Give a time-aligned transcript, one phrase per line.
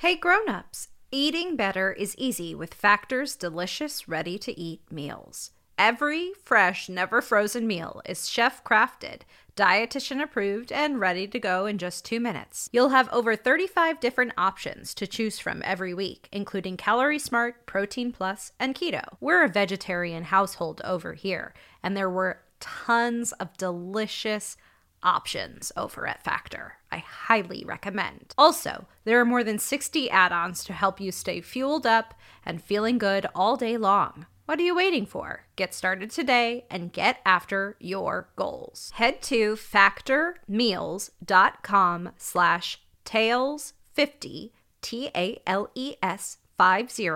[0.00, 5.50] Hey grown-ups, eating better is easy with Factor's delicious ready-to-eat meals.
[5.76, 9.24] Every fresh, never frozen meal is chef crafted,
[9.56, 12.70] dietitian approved, and ready to go in just 2 minutes.
[12.72, 18.10] You'll have over 35 different options to choose from every week, including Calorie Smart, Protein
[18.10, 19.04] Plus, and Keto.
[19.20, 24.56] We're a vegetarian household over here, and there were tons of delicious
[25.02, 26.74] options over at Factor.
[26.90, 28.34] I highly recommend.
[28.36, 32.14] Also, there are more than 60 add ons to help you stay fueled up
[32.44, 34.26] and feeling good all day long.
[34.46, 35.44] What are you waiting for?
[35.54, 38.90] Get started today and get after your goals.
[38.94, 44.50] Head to factormeals.com slash tales50,
[44.82, 47.10] T-A-L-E-S 50,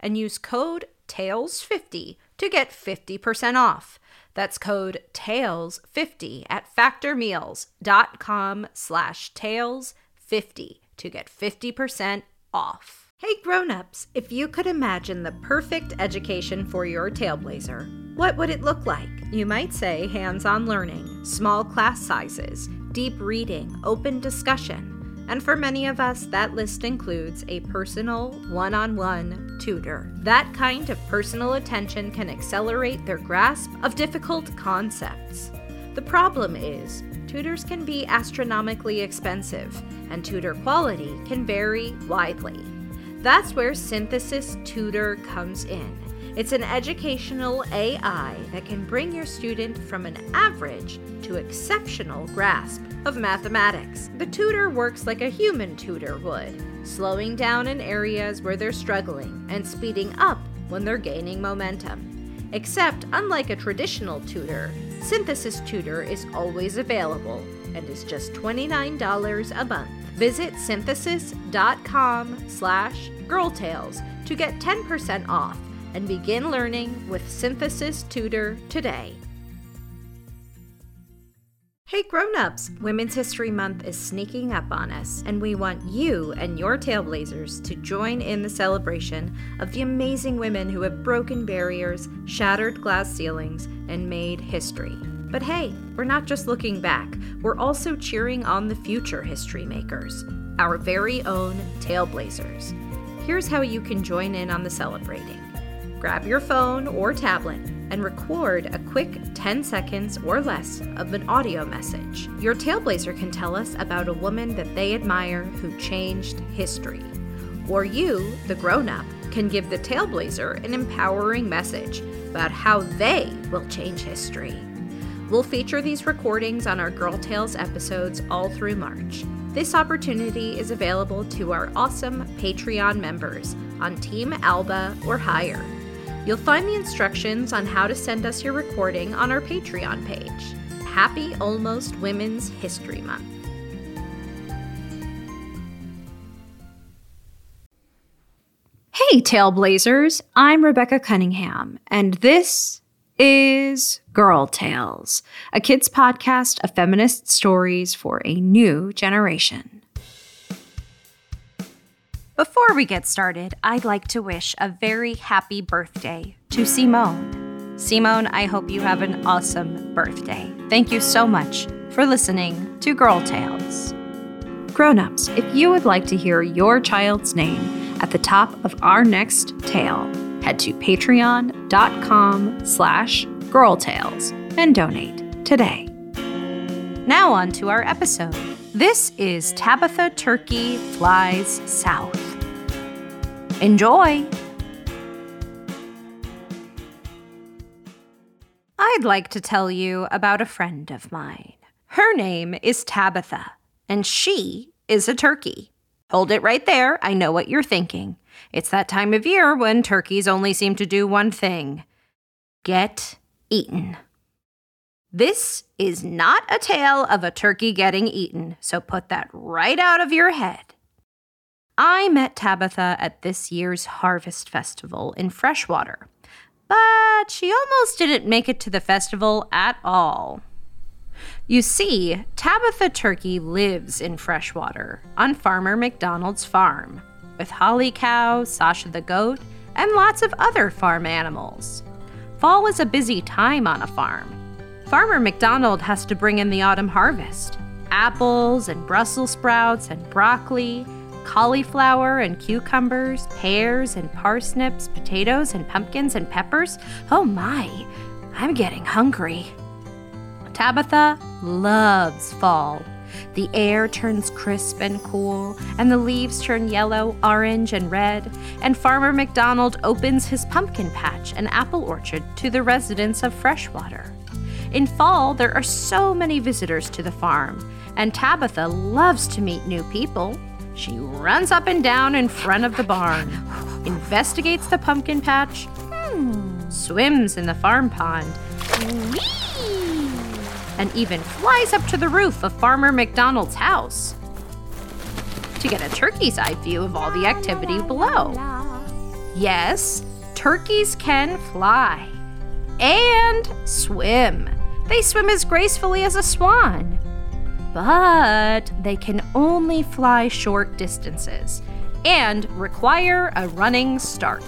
[0.00, 3.98] and use code TALES50 to get 50% off.
[4.36, 12.22] That's code TALES50 at factormeals.com slash TALES50 to get 50%
[12.52, 13.12] off.
[13.18, 18.60] Hey grown-ups, if you could imagine the perfect education for your tailblazer, what would it
[18.60, 19.08] look like?
[19.32, 24.95] You might say hands-on learning, small class sizes, deep reading, open discussion,
[25.28, 30.10] and for many of us, that list includes a personal, one on one tutor.
[30.16, 35.50] That kind of personal attention can accelerate their grasp of difficult concepts.
[35.94, 42.64] The problem is, tutors can be astronomically expensive, and tutor quality can vary widely.
[43.18, 46.05] That's where Synthesis Tutor comes in.
[46.36, 52.82] It's an educational AI that can bring your student from an average to exceptional grasp
[53.06, 54.10] of mathematics.
[54.18, 59.46] The tutor works like a human tutor would, slowing down in areas where they're struggling
[59.48, 60.36] and speeding up
[60.68, 62.50] when they're gaining momentum.
[62.52, 67.42] Except, unlike a traditional tutor, Synthesis Tutor is always available
[67.74, 69.90] and is just $29 a month.
[70.16, 75.56] Visit synthesis.com slash girltales to get 10% off
[75.96, 79.14] and begin learning with Synthesis Tutor today.
[81.88, 86.58] Hey grown-ups, Women's History Month is sneaking up on us, and we want you and
[86.58, 92.10] your tailblazers to join in the celebration of the amazing women who have broken barriers,
[92.26, 94.98] shattered glass ceilings, and made history.
[95.30, 100.26] But hey, we're not just looking back, we're also cheering on the future history makers,
[100.58, 102.74] our very own tailblazers.
[103.24, 105.45] Here's how you can join in on the celebrating
[106.06, 107.58] grab your phone or tablet
[107.90, 112.28] and record a quick 10 seconds or less of an audio message.
[112.38, 117.02] Your Tailblazer can tell us about a woman that they admire who changed history.
[117.68, 121.98] Or you, the grown up, can give the Tailblazer an empowering message
[122.30, 124.54] about how they will change history.
[125.28, 129.24] We'll feature these recordings on our Girl Tales episodes all through March.
[129.48, 135.64] This opportunity is available to our awesome Patreon members on Team Alba or higher.
[136.26, 140.56] You'll find the instructions on how to send us your recording on our Patreon page.
[140.84, 143.22] Happy Almost Women's History Month.
[148.90, 150.20] Hey, Tailblazers!
[150.34, 152.80] I'm Rebecca Cunningham, and this
[153.20, 155.22] is Girl Tales,
[155.52, 159.75] a kids' podcast of feminist stories for a new generation.
[162.36, 167.78] Before we get started, I'd like to wish a very happy birthday to Simone.
[167.78, 170.52] Simone, I hope you have an awesome birthday.
[170.68, 173.94] Thank you so much for listening to Girl Tales.
[174.74, 179.02] Grown-ups, if you would like to hear your child's name at the top of our
[179.02, 180.04] next tale,
[180.42, 185.88] head to patreon.com slash girltales and donate today.
[187.06, 188.55] Now on to our episode.
[188.76, 192.14] This is Tabitha Turkey Flies South.
[193.62, 194.22] Enjoy!
[198.78, 201.54] I'd like to tell you about a friend of mine.
[201.86, 203.52] Her name is Tabitha,
[203.88, 205.72] and she is a turkey.
[206.10, 207.02] Hold it right there.
[207.02, 208.16] I know what you're thinking.
[208.52, 211.84] It's that time of year when turkeys only seem to do one thing
[212.62, 213.16] get
[213.48, 213.96] eaten.
[215.12, 220.00] This is not a tale of a turkey getting eaten, so put that right out
[220.00, 220.74] of your head.
[221.78, 226.08] I met Tabitha at this year's Harvest Festival in Freshwater,
[226.68, 230.40] but she almost didn't make it to the festival at all.
[231.46, 237.00] You see, Tabitha Turkey lives in Freshwater on Farmer McDonald's farm
[237.38, 239.38] with Holly Cow, Sasha the goat,
[239.76, 241.82] and lots of other farm animals.
[242.38, 244.45] Fall is a busy time on a farm,
[244.86, 247.58] Farmer McDonald has to bring in the autumn harvest
[247.90, 250.86] apples and Brussels sprouts and broccoli,
[251.24, 256.78] cauliflower and cucumbers, pears and parsnips, potatoes and pumpkins and peppers.
[257.10, 257.68] Oh my,
[258.34, 259.46] I'm getting hungry.
[260.52, 262.82] Tabitha loves fall.
[263.34, 268.30] The air turns crisp and cool, and the leaves turn yellow, orange, and red,
[268.62, 274.15] and Farmer McDonald opens his pumpkin patch and apple orchard to the residents of Freshwater.
[274.76, 279.64] In fall, there are so many visitors to the farm, and Tabitha loves to meet
[279.64, 280.38] new people.
[280.74, 283.30] She runs up and down in front of the barn,
[283.86, 285.66] investigates the pumpkin patch,
[286.68, 288.30] swims in the farm pond,
[290.76, 294.14] and even flies up to the roof of Farmer McDonald's house
[295.60, 298.34] to get a turkey's eye view of all the activity below.
[299.34, 302.06] Yes, turkeys can fly
[302.78, 304.50] and swim.
[304.88, 306.98] They swim as gracefully as a swan.
[307.74, 311.62] But they can only fly short distances
[312.04, 314.44] and require a running start.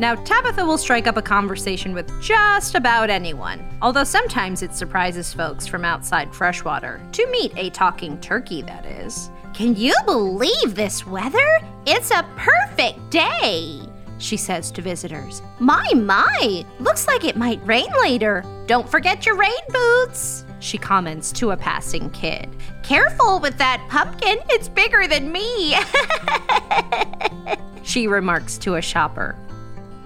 [0.00, 5.32] Now, Tabitha will strike up a conversation with just about anyone, although sometimes it surprises
[5.32, 9.30] folks from outside freshwater to meet a talking turkey, that is.
[9.54, 11.60] Can you believe this weather?
[11.84, 13.80] It's a perfect day,
[14.18, 15.42] she says to visitors.
[15.58, 18.44] My, my, looks like it might rain later.
[18.66, 22.48] Don't forget your rain boots, she comments to a passing kid.
[22.82, 25.76] Careful with that pumpkin, it's bigger than me,
[27.82, 29.36] she remarks to a shopper.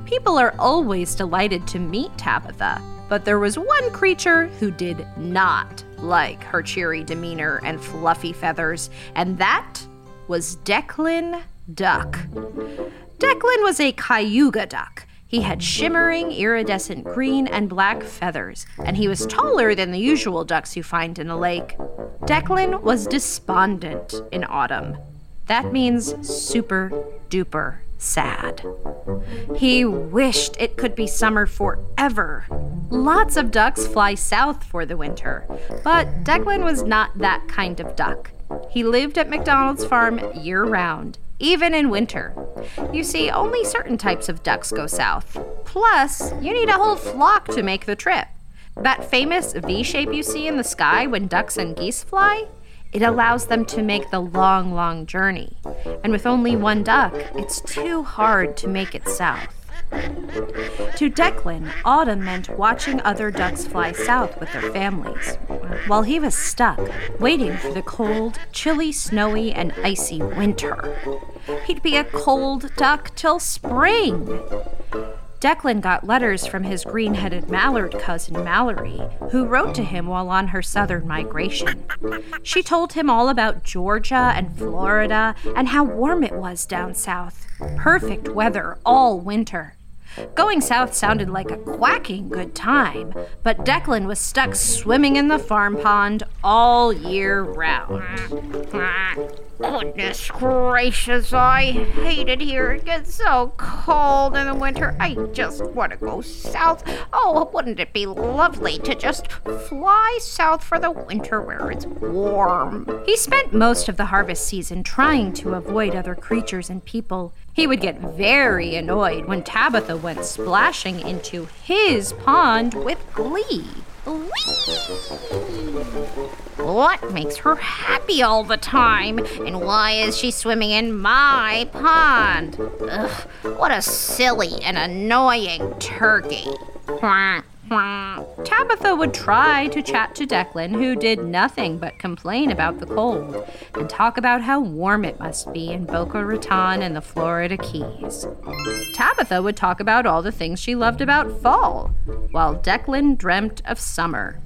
[0.04, 5.82] People are always delighted to meet Tabitha, but there was one creature who did not
[5.98, 9.80] like her cheery demeanor and fluffy feathers, and that
[10.28, 11.42] was Declan
[11.74, 12.18] Duck.
[13.22, 15.06] Declan was a cayuga duck.
[15.28, 20.44] He had shimmering, iridescent green and black feathers, and he was taller than the usual
[20.44, 21.78] ducks you find in a lake.
[22.22, 24.98] Declan was despondent in autumn.
[25.46, 26.90] That means super
[27.30, 28.66] duper sad.
[29.54, 32.46] He wished it could be summer forever.
[32.90, 35.46] Lots of ducks fly south for the winter,
[35.84, 38.32] but Declan was not that kind of duck.
[38.69, 42.34] He lived at McDonald's farm year round, even in winter.
[42.92, 45.36] You see, only certain types of ducks go south.
[45.64, 48.28] Plus, you need a whole flock to make the trip.
[48.76, 52.46] That famous V shape you see in the sky when ducks and geese fly?
[52.92, 55.56] It allows them to make the long, long journey.
[56.04, 59.61] And with only one duck, it's too hard to make it south.
[60.96, 65.36] To Declan, autumn meant watching other ducks fly south with their families,
[65.86, 66.80] while he was stuck,
[67.18, 70.96] waiting for the cold, chilly, snowy, and icy winter.
[71.66, 74.40] He'd be a cold duck till spring.
[75.40, 79.00] Declan got letters from his green headed mallard cousin Mallory,
[79.32, 81.84] who wrote to him while on her southern migration.
[82.44, 87.44] She told him all about Georgia and Florida and how warm it was down south.
[87.76, 89.74] Perfect weather all winter.
[90.34, 95.38] Going south sounded like a quacking good time, but Declan was stuck swimming in the
[95.38, 98.02] farm pond all year round.
[99.58, 102.72] Goodness gracious, I hate it here.
[102.72, 104.96] It gets so cold in the winter.
[104.98, 106.82] I just want to go south.
[107.12, 113.02] Oh, wouldn't it be lovely to just fly south for the winter where it's warm?
[113.06, 117.32] He spent most of the harvest season trying to avoid other creatures and people.
[117.54, 123.69] He would get very annoyed when Tabitha went splashing into his pond with glee.
[126.56, 129.19] What makes her happy all the time?
[129.19, 132.58] And why is she swimming in my pond?
[132.88, 136.46] Ugh, what a silly and annoying turkey.
[138.44, 143.46] Tabitha would try to chat to Declan, who did nothing but complain about the cold
[143.74, 148.26] and talk about how warm it must be in Boca Raton and the Florida Keys.
[148.94, 151.88] Tabitha would talk about all the things she loved about fall,
[152.31, 154.38] while Declan dreamt of summer.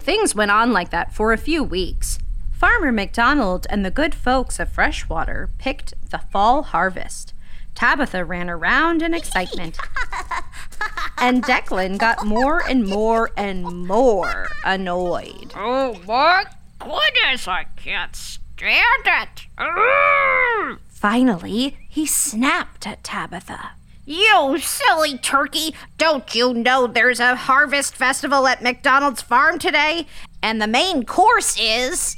[0.00, 2.18] Things went on like that for a few weeks.
[2.52, 7.34] Farmer McDonald and the good folks of Freshwater picked the fall harvest.
[7.74, 9.78] Tabitha ran around in excitement.
[11.18, 15.52] and Declan got more and more and more annoyed.
[15.56, 16.44] Oh my
[16.78, 19.46] goodness, I can't stand it.
[20.88, 23.72] Finally, he snapped at Tabitha.
[24.06, 25.74] You silly turkey!
[25.96, 30.06] Don't you know there's a harvest festival at McDonald's farm today?
[30.42, 32.16] And the main course is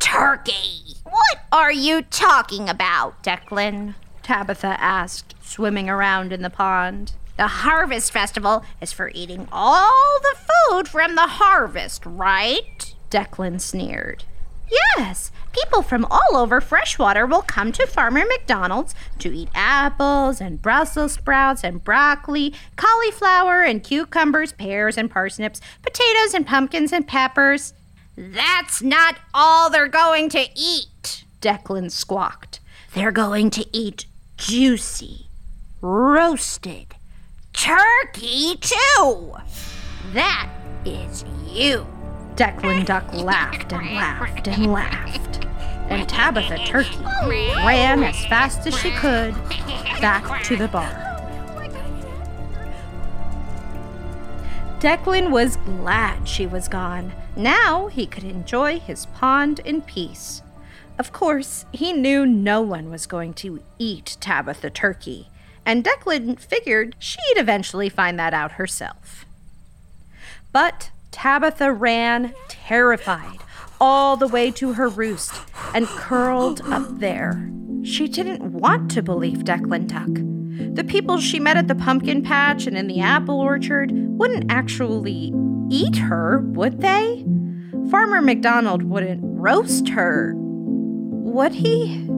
[0.00, 0.96] turkey.
[1.04, 3.94] What are you talking about, Declan?
[4.24, 7.12] Tabitha asked, swimming around in the pond.
[7.40, 10.36] The Harvest Festival is for eating all the
[10.68, 12.94] food from the harvest, right?
[13.10, 14.24] Declan sneered.
[14.70, 20.60] Yes, people from all over freshwater will come to Farmer McDonald's to eat apples and
[20.60, 27.72] Brussels sprouts and broccoli, cauliflower and cucumbers, pears and parsnips, potatoes and pumpkins and peppers.
[28.18, 32.60] That's not all they're going to eat, Declan squawked.
[32.92, 34.04] They're going to eat
[34.36, 35.28] juicy,
[35.80, 36.96] roasted
[37.60, 39.34] turkey, too.
[40.14, 40.50] That
[40.86, 41.86] is you.
[42.34, 45.44] Declan Duck laughed and laughed and laughed.
[45.90, 47.04] And Tabitha Turkey
[47.66, 49.34] ran as fast as she could
[50.00, 50.96] back to the barn.
[54.78, 57.12] Declan was glad she was gone.
[57.36, 60.40] Now he could enjoy his pond in peace.
[60.98, 65.28] Of course, he knew no one was going to eat Tabitha Turkey,
[65.64, 69.24] and Declan figured she'd eventually find that out herself.
[70.52, 73.38] But Tabitha ran, terrified,
[73.80, 75.32] all the way to her roost
[75.74, 77.50] and curled up there.
[77.82, 80.74] She didn't want to believe Declan Duck.
[80.74, 85.32] The people she met at the pumpkin patch and in the apple orchard wouldn't actually
[85.70, 87.24] eat her, would they?
[87.90, 92.09] Farmer McDonald wouldn't roast her, would he?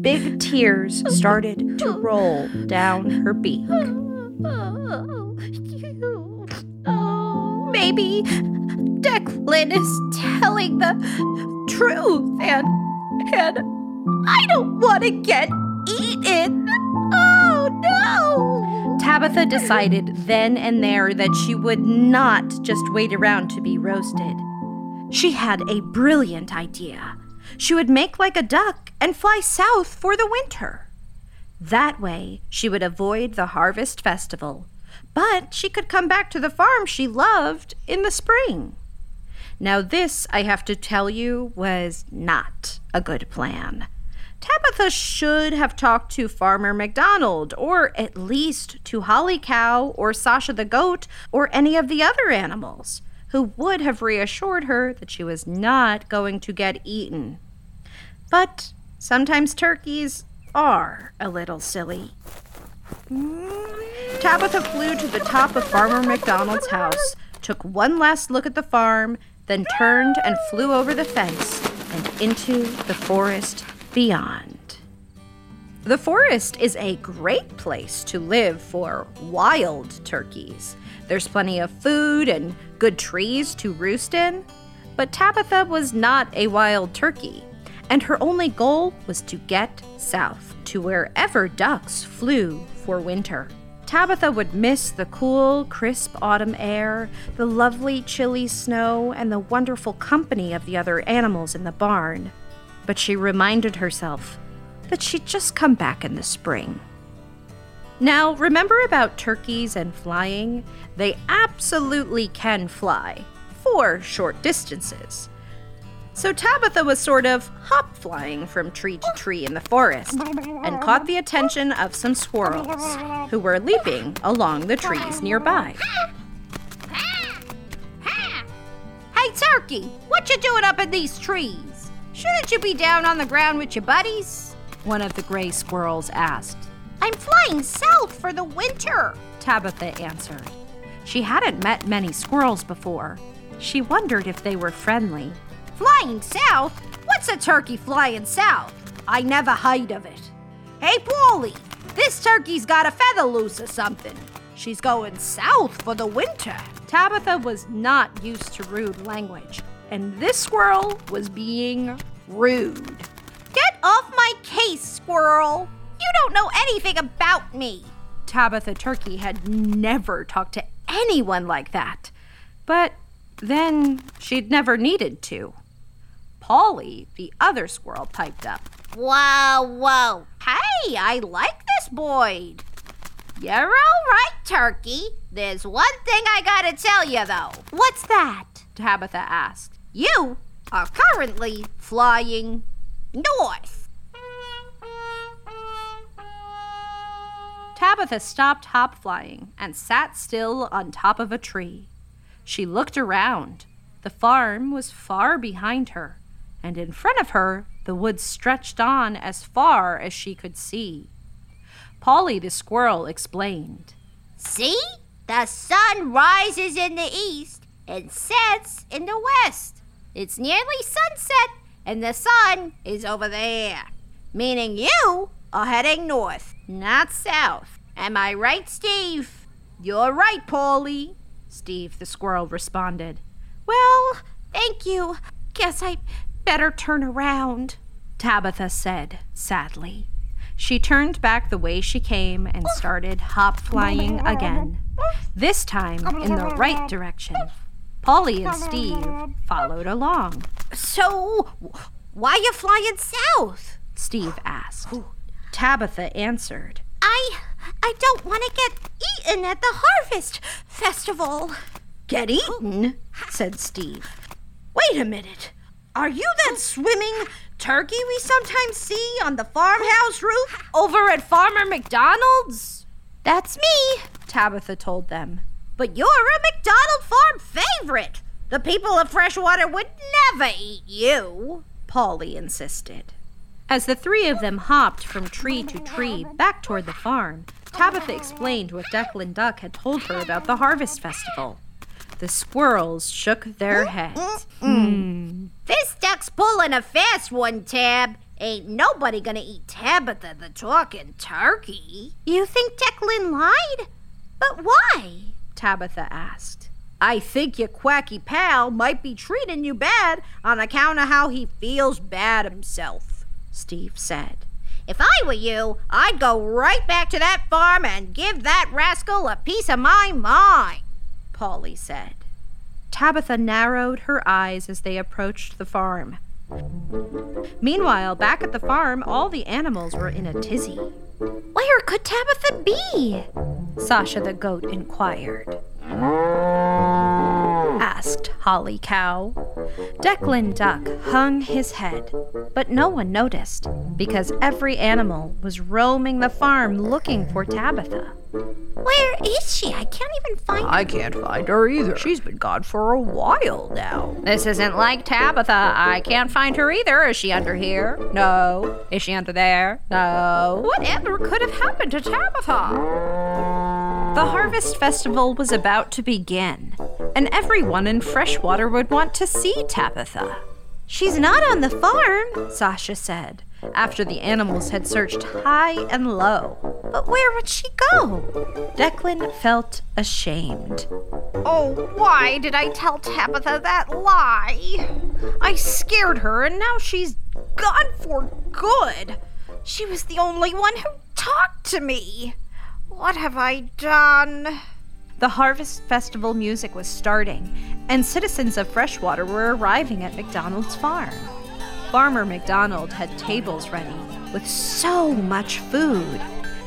[0.00, 3.68] Big tears started to roll down her beak.
[7.70, 8.22] Maybe
[9.02, 10.94] Declan is telling the
[11.68, 12.66] truth and
[13.34, 13.58] and
[14.26, 15.50] I don't want to get
[15.88, 16.66] eaten.
[17.12, 18.98] Oh no.
[19.00, 24.36] Tabitha decided then and there that she would not just wait around to be roasted.
[25.10, 27.18] She had a brilliant idea.
[27.58, 30.88] She would make like a duck and fly south for the winter.
[31.60, 34.66] That way, she would avoid the harvest festival
[35.14, 38.76] but she could come back to the farm she loved in the spring.
[39.58, 43.86] Now, this, I have to tell you, was not a good plan.
[44.40, 50.54] Tabitha should have talked to Farmer McDonald, or at least to Holly Cow, or Sasha
[50.54, 55.22] the goat, or any of the other animals, who would have reassured her that she
[55.22, 57.38] was not going to get eaten.
[58.30, 62.12] But sometimes turkeys are a little silly.
[64.20, 68.62] Tabitha flew to the top of Farmer McDonald's house, took one last look at the
[68.62, 69.16] farm,
[69.46, 73.64] then turned and flew over the fence and into the forest
[73.94, 74.76] beyond.
[75.84, 80.76] The forest is a great place to live for wild turkeys.
[81.08, 84.44] There's plenty of food and good trees to roost in.
[84.94, 87.42] But Tabitha was not a wild turkey,
[87.90, 93.48] and her only goal was to get south to wherever ducks flew for winter.
[93.84, 99.94] Tabitha would miss the cool, crisp autumn air, the lovely, chilly snow, and the wonderful
[99.94, 102.30] company of the other animals in the barn.
[102.86, 104.38] But she reminded herself
[104.88, 106.78] that she'd just come back in the spring.
[107.98, 110.64] Now, remember about turkeys and flying?
[110.96, 113.24] They absolutely can fly
[113.62, 115.28] for short distances.
[116.12, 120.80] So Tabitha was sort of hop flying from tree to tree in the forest and
[120.82, 122.96] caught the attention of some squirrels
[123.30, 125.74] who were leaping along the trees nearby.
[129.14, 131.90] Hey, Turkey, what you doing up in these trees?
[132.12, 134.54] Shouldn't you be down on the ground with your buddies?
[134.84, 136.58] One of the gray squirrels asked.
[137.00, 140.50] I'm flying south for the winter, Tabitha answered.
[141.04, 143.18] She hadn't met many squirrels before.
[143.58, 145.32] She wondered if they were friendly
[145.80, 146.78] Flying south?
[147.06, 148.74] What's a turkey flying south?
[149.08, 150.30] I never heard of it.
[150.78, 151.54] Hey, Polly,
[151.94, 154.14] this turkey's got a feather loose or something.
[154.54, 156.54] She's going south for the winter.
[156.86, 162.98] Tabitha was not used to rude language, and this squirrel was being rude.
[163.54, 165.66] Get off my case, squirrel!
[165.98, 167.86] You don't know anything about me.
[168.26, 172.10] Tabitha Turkey had never talked to anyone like that.
[172.66, 172.92] But
[173.38, 175.54] then she'd never needed to.
[176.40, 178.60] Polly, the other squirrel, piped up.
[178.96, 180.26] Whoa, whoa.
[180.44, 182.54] Hey, I like this boy.
[183.40, 185.02] You're all right, Turkey.
[185.30, 187.52] There's one thing I gotta tell you, though.
[187.70, 188.64] What's that?
[188.74, 189.78] Tabitha asked.
[189.92, 190.38] You
[190.72, 192.64] are currently flying
[193.14, 193.88] north.
[197.76, 201.88] Tabitha stopped hop flying and sat still on top of a tree.
[202.44, 203.64] She looked around.
[204.02, 206.19] The farm was far behind her
[206.62, 211.10] and in front of her the woods stretched on as far as she could see.
[212.00, 213.94] Polly the squirrel explained.
[214.36, 214.78] See?
[215.26, 219.82] The sun rises in the east and sets in the west.
[220.14, 221.50] It's nearly sunset,
[221.86, 223.82] and the sun is over there.
[224.32, 227.78] Meaning you are heading north, not south.
[227.96, 229.46] Am I right, Steve?
[229.80, 231.16] You're right, Polly.
[231.48, 233.20] Steve the squirrel responded.
[233.66, 234.16] Well,
[234.52, 235.16] thank you.
[235.54, 235.98] Guess I
[236.50, 237.76] better turn around,
[238.18, 240.08] Tabitha said sadly.
[240.56, 244.78] She turned back the way she came and started hop flying again,
[245.32, 247.36] this time in the right direction.
[248.02, 249.06] Polly and Steve
[249.46, 250.42] followed along.
[250.72, 251.50] So,
[252.14, 253.78] why you flying south?
[253.94, 254.92] Steve asked.
[255.52, 256.80] Tabitha answered.
[257.00, 257.38] I
[257.80, 258.90] I don't want to get
[259.20, 261.52] eaten at the harvest festival.
[262.08, 262.96] Get eaten?
[263.28, 264.04] said Steve.
[264.74, 265.52] Wait a minute.
[265.96, 267.26] Are you that swimming
[267.58, 272.86] turkey we sometimes see on the farmhouse roof over at Farmer McDonald's?
[273.24, 275.40] That's me, Tabitha told them.
[275.76, 278.22] But you're a McDonald farm favorite.
[278.50, 279.88] The people of Freshwater would
[280.32, 283.12] never eat you, Polly insisted.
[283.68, 288.14] As the three of them hopped from tree to tree back toward the farm, Tabitha
[288.14, 291.58] explained what Declan Duck had told her about the Harvest Festival.
[292.20, 294.46] The squirrels shook their heads.
[294.60, 295.48] Mm.
[295.64, 298.16] This duck's pulling a fast one, Tab.
[298.38, 302.12] Ain't nobody gonna eat Tabitha the talking turkey.
[302.26, 303.88] You think Declan lied?
[304.38, 305.32] But why?
[305.54, 306.68] Tabitha asked.
[307.00, 311.48] I think your quacky pal might be treating you bad on account of how he
[311.58, 314.44] feels bad himself, Steve said.
[314.86, 319.26] If I were you, I'd go right back to that farm and give that rascal
[319.26, 320.82] a piece of my mind.
[321.40, 322.12] Polly said.
[322.90, 326.18] Tabitha narrowed her eyes as they approached the farm.
[327.62, 330.76] Meanwhile, back at the farm, all the animals were in a tizzy.
[330.76, 333.24] Where could Tabitha be?
[333.78, 335.60] Sasha the goat inquired
[338.00, 339.32] asked Holly Cow.
[340.02, 342.12] Declan Duck hung his head,
[342.54, 343.66] but no one noticed
[343.96, 348.12] because every animal was roaming the farm looking for Tabitha.
[348.32, 349.68] Where is she?
[349.68, 350.70] I can't even find her.
[350.70, 351.96] I can't find her either.
[351.96, 354.16] She's been gone for a while now.
[354.22, 355.72] This isn't like Tabitha.
[355.74, 357.02] I can't find her either.
[357.04, 357.98] Is she under here?
[358.12, 358.84] No.
[358.90, 359.80] Is she under there?
[359.90, 360.62] No.
[360.64, 362.68] Whatever could have happened to Tabitha?
[364.14, 366.74] The Harvest Festival was about to begin,
[367.14, 370.36] and everyone in Freshwater would want to see Tabitha.
[370.86, 376.56] She's not on the farm, Sasha said, after the animals had searched high and low.
[376.92, 378.72] But where would she go?
[378.76, 380.86] Declan felt ashamed.
[381.44, 384.88] Oh, why did I tell Tabitha that lie?
[385.40, 387.16] I scared her, and now she's
[387.56, 389.16] gone for good.
[389.64, 392.34] She was the only one who talked to me.
[392.88, 394.60] What have I done?
[395.18, 401.14] The Harvest Festival music was starting, and citizens of Freshwater were arriving at McDonald's farm.
[401.90, 403.92] Farmer McDonald had tables ready
[404.32, 406.20] with so much food.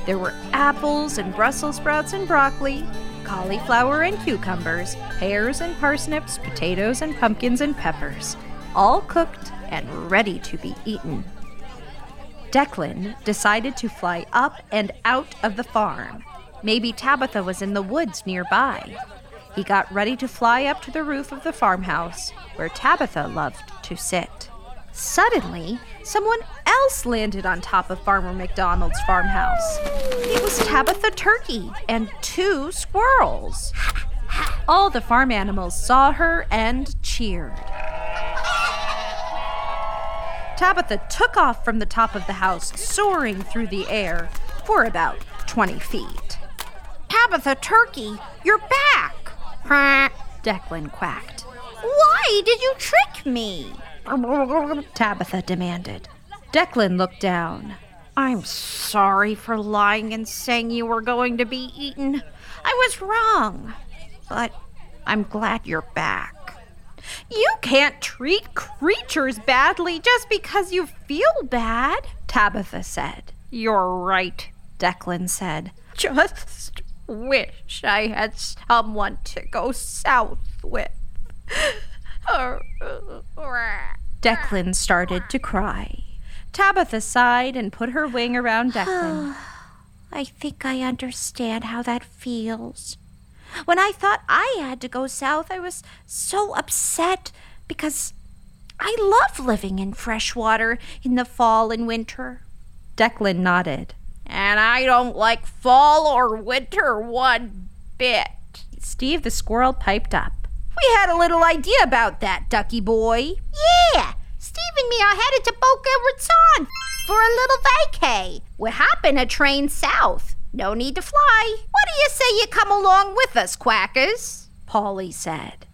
[0.06, 2.86] There were apples and Brussels sprouts and broccoli,
[3.24, 8.36] cauliflower and cucumbers, pears and parsnips, potatoes and pumpkins and peppers,
[8.76, 11.24] all cooked and ready to be eaten.
[12.52, 16.22] Declan decided to fly up and out of the farm.
[16.64, 18.98] Maybe Tabitha was in the woods nearby.
[19.56, 23.72] He got ready to fly up to the roof of the farmhouse where Tabitha loved
[23.84, 24.50] to sit.
[24.94, 29.80] Suddenly, someone else landed on top of Farmer McDonald's farmhouse.
[29.82, 33.74] It was Tabitha Turkey and two squirrels.
[34.68, 37.58] All the farm animals saw her and cheered.
[40.58, 44.30] Tabitha took off from the top of the house, soaring through the air
[44.66, 46.38] for about 20 feet.
[47.10, 49.32] Tabitha Turkey, you're back!
[50.44, 51.42] Declan quacked.
[51.42, 53.74] Why did you trick me?
[54.06, 56.08] Tabitha demanded.
[56.52, 57.76] Declan looked down.
[58.16, 62.22] I'm sorry for lying and saying you were going to be eaten.
[62.64, 63.74] I was wrong.
[64.30, 64.54] But
[65.06, 66.36] I'm glad you're back.
[67.32, 73.34] You can't treat creatures badly just because you feel bad, Tabitha said.
[73.50, 74.48] You're right,
[74.80, 75.72] Declan said.
[75.96, 80.92] Just wish I had someone to go south with.
[84.22, 86.04] Declan started to cry.
[86.54, 89.36] Tabitha sighed and put her wing around Declan.
[90.12, 92.98] I think I understand how that feels.
[93.66, 97.32] When I thought I had to go south, I was so upset
[97.68, 98.14] because
[98.80, 102.42] I love living in Freshwater in the fall and winter.
[102.96, 103.96] Declan nodded.
[104.26, 108.28] And I don't like fall or winter one bit.
[108.80, 110.43] Steve the squirrel piped up.
[110.84, 113.36] We had a little idea about that, Ducky Boy.
[113.96, 116.68] Yeah, Steve and me are headed to Boca Raton
[117.08, 118.42] for a little vacay.
[118.58, 120.36] We're hopping a train south.
[120.52, 121.56] No need to fly.
[121.72, 124.48] What do you say you come along with us, Quackers?
[124.66, 125.68] Polly said.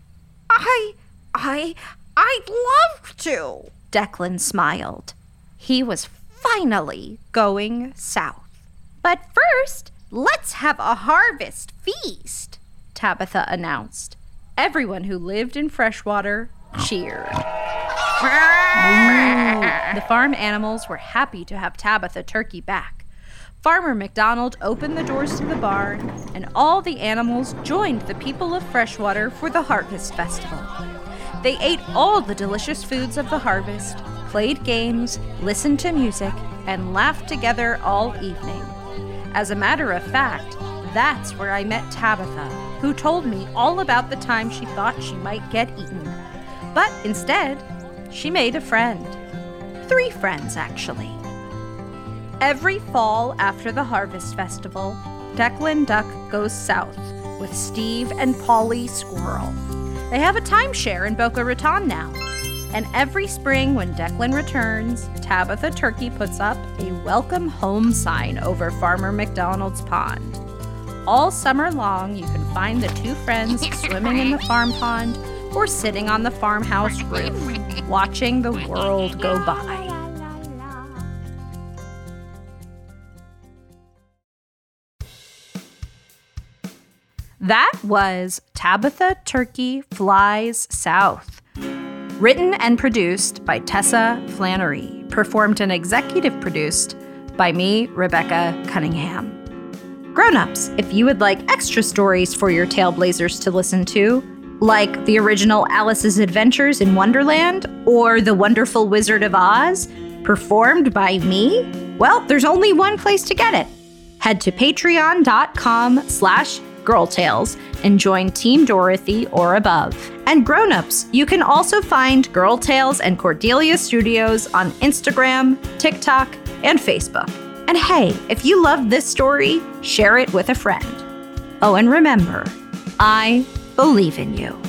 [0.47, 0.93] I,
[1.33, 1.73] I,
[2.15, 3.71] I'd love to.
[3.91, 5.15] Declan smiled.
[5.57, 8.61] He was finally going south.
[9.01, 12.59] But first, let's have a harvest feast,
[12.93, 14.17] Tabitha announced.
[14.59, 16.49] Everyone who lived in freshwater
[16.83, 17.29] cheered.
[19.95, 23.05] the farm animals were happy to have Tabitha Turkey back.
[23.61, 28.53] Farmer McDonald opened the doors to the barn, and all the animals joined the people
[28.53, 30.59] of Freshwater for the Harvest Festival.
[31.41, 36.33] They ate all the delicious foods of the harvest, played games, listened to music,
[36.67, 38.61] and laughed together all evening.
[39.33, 40.57] As a matter of fact,
[40.93, 45.15] that's where I met Tabitha, who told me all about the time she thought she
[45.15, 46.03] might get eaten.
[46.73, 47.61] But instead,
[48.11, 49.05] she made a friend.
[49.87, 51.11] Three friends, actually.
[52.41, 54.97] Every fall after the Harvest Festival,
[55.35, 56.97] Declan Duck goes south
[57.39, 59.51] with Steve and Polly Squirrel.
[60.09, 62.13] They have a timeshare in Boca Raton now.
[62.73, 68.71] And every spring when Declan returns, Tabitha Turkey puts up a welcome home sign over
[68.71, 70.48] Farmer McDonald's pond.
[71.09, 75.17] All summer long, you can find the two friends swimming in the farm pond
[75.55, 77.33] or sitting on the farmhouse roof,
[77.87, 79.87] watching the world go by.
[87.39, 91.41] That was Tabitha Turkey Flies South.
[92.19, 95.03] Written and produced by Tessa Flannery.
[95.09, 96.95] Performed and executive produced
[97.35, 99.38] by me, Rebecca Cunningham.
[100.19, 104.21] Grown-ups, if you would like extra stories for your Tailblazers to listen to,
[104.59, 109.87] like the original Alice's Adventures in Wonderland or The Wonderful Wizard of Oz,
[110.25, 113.65] performed by me, well, there's only one place to get it.
[114.19, 119.95] Head to patreon.com slash girltales and join Team Dorothy or above.
[120.27, 126.27] And grown-ups, you can also find Girl Tales and Cordelia Studios on Instagram, TikTok,
[126.63, 127.48] and Facebook.
[127.69, 130.83] And hey, if you love this story, share it with a friend.
[131.61, 132.43] Oh, and remember,
[132.99, 134.59] I believe in you.